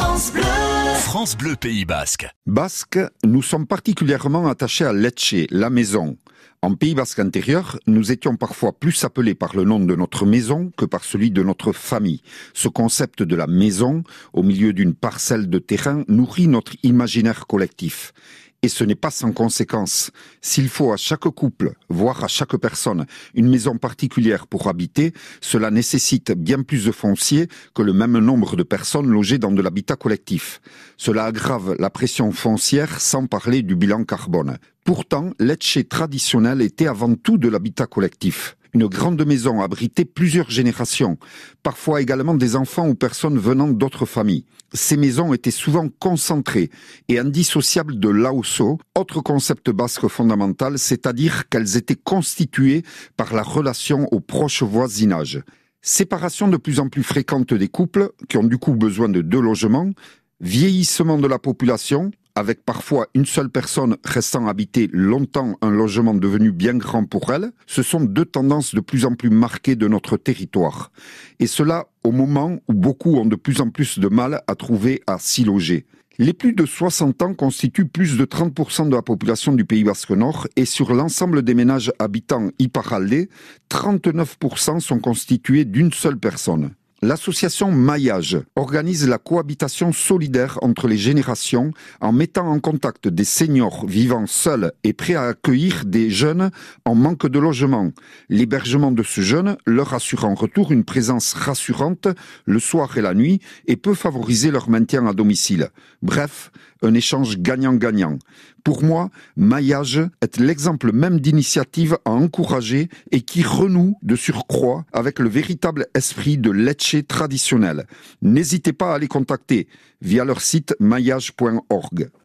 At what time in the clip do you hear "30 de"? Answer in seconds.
78.24-78.94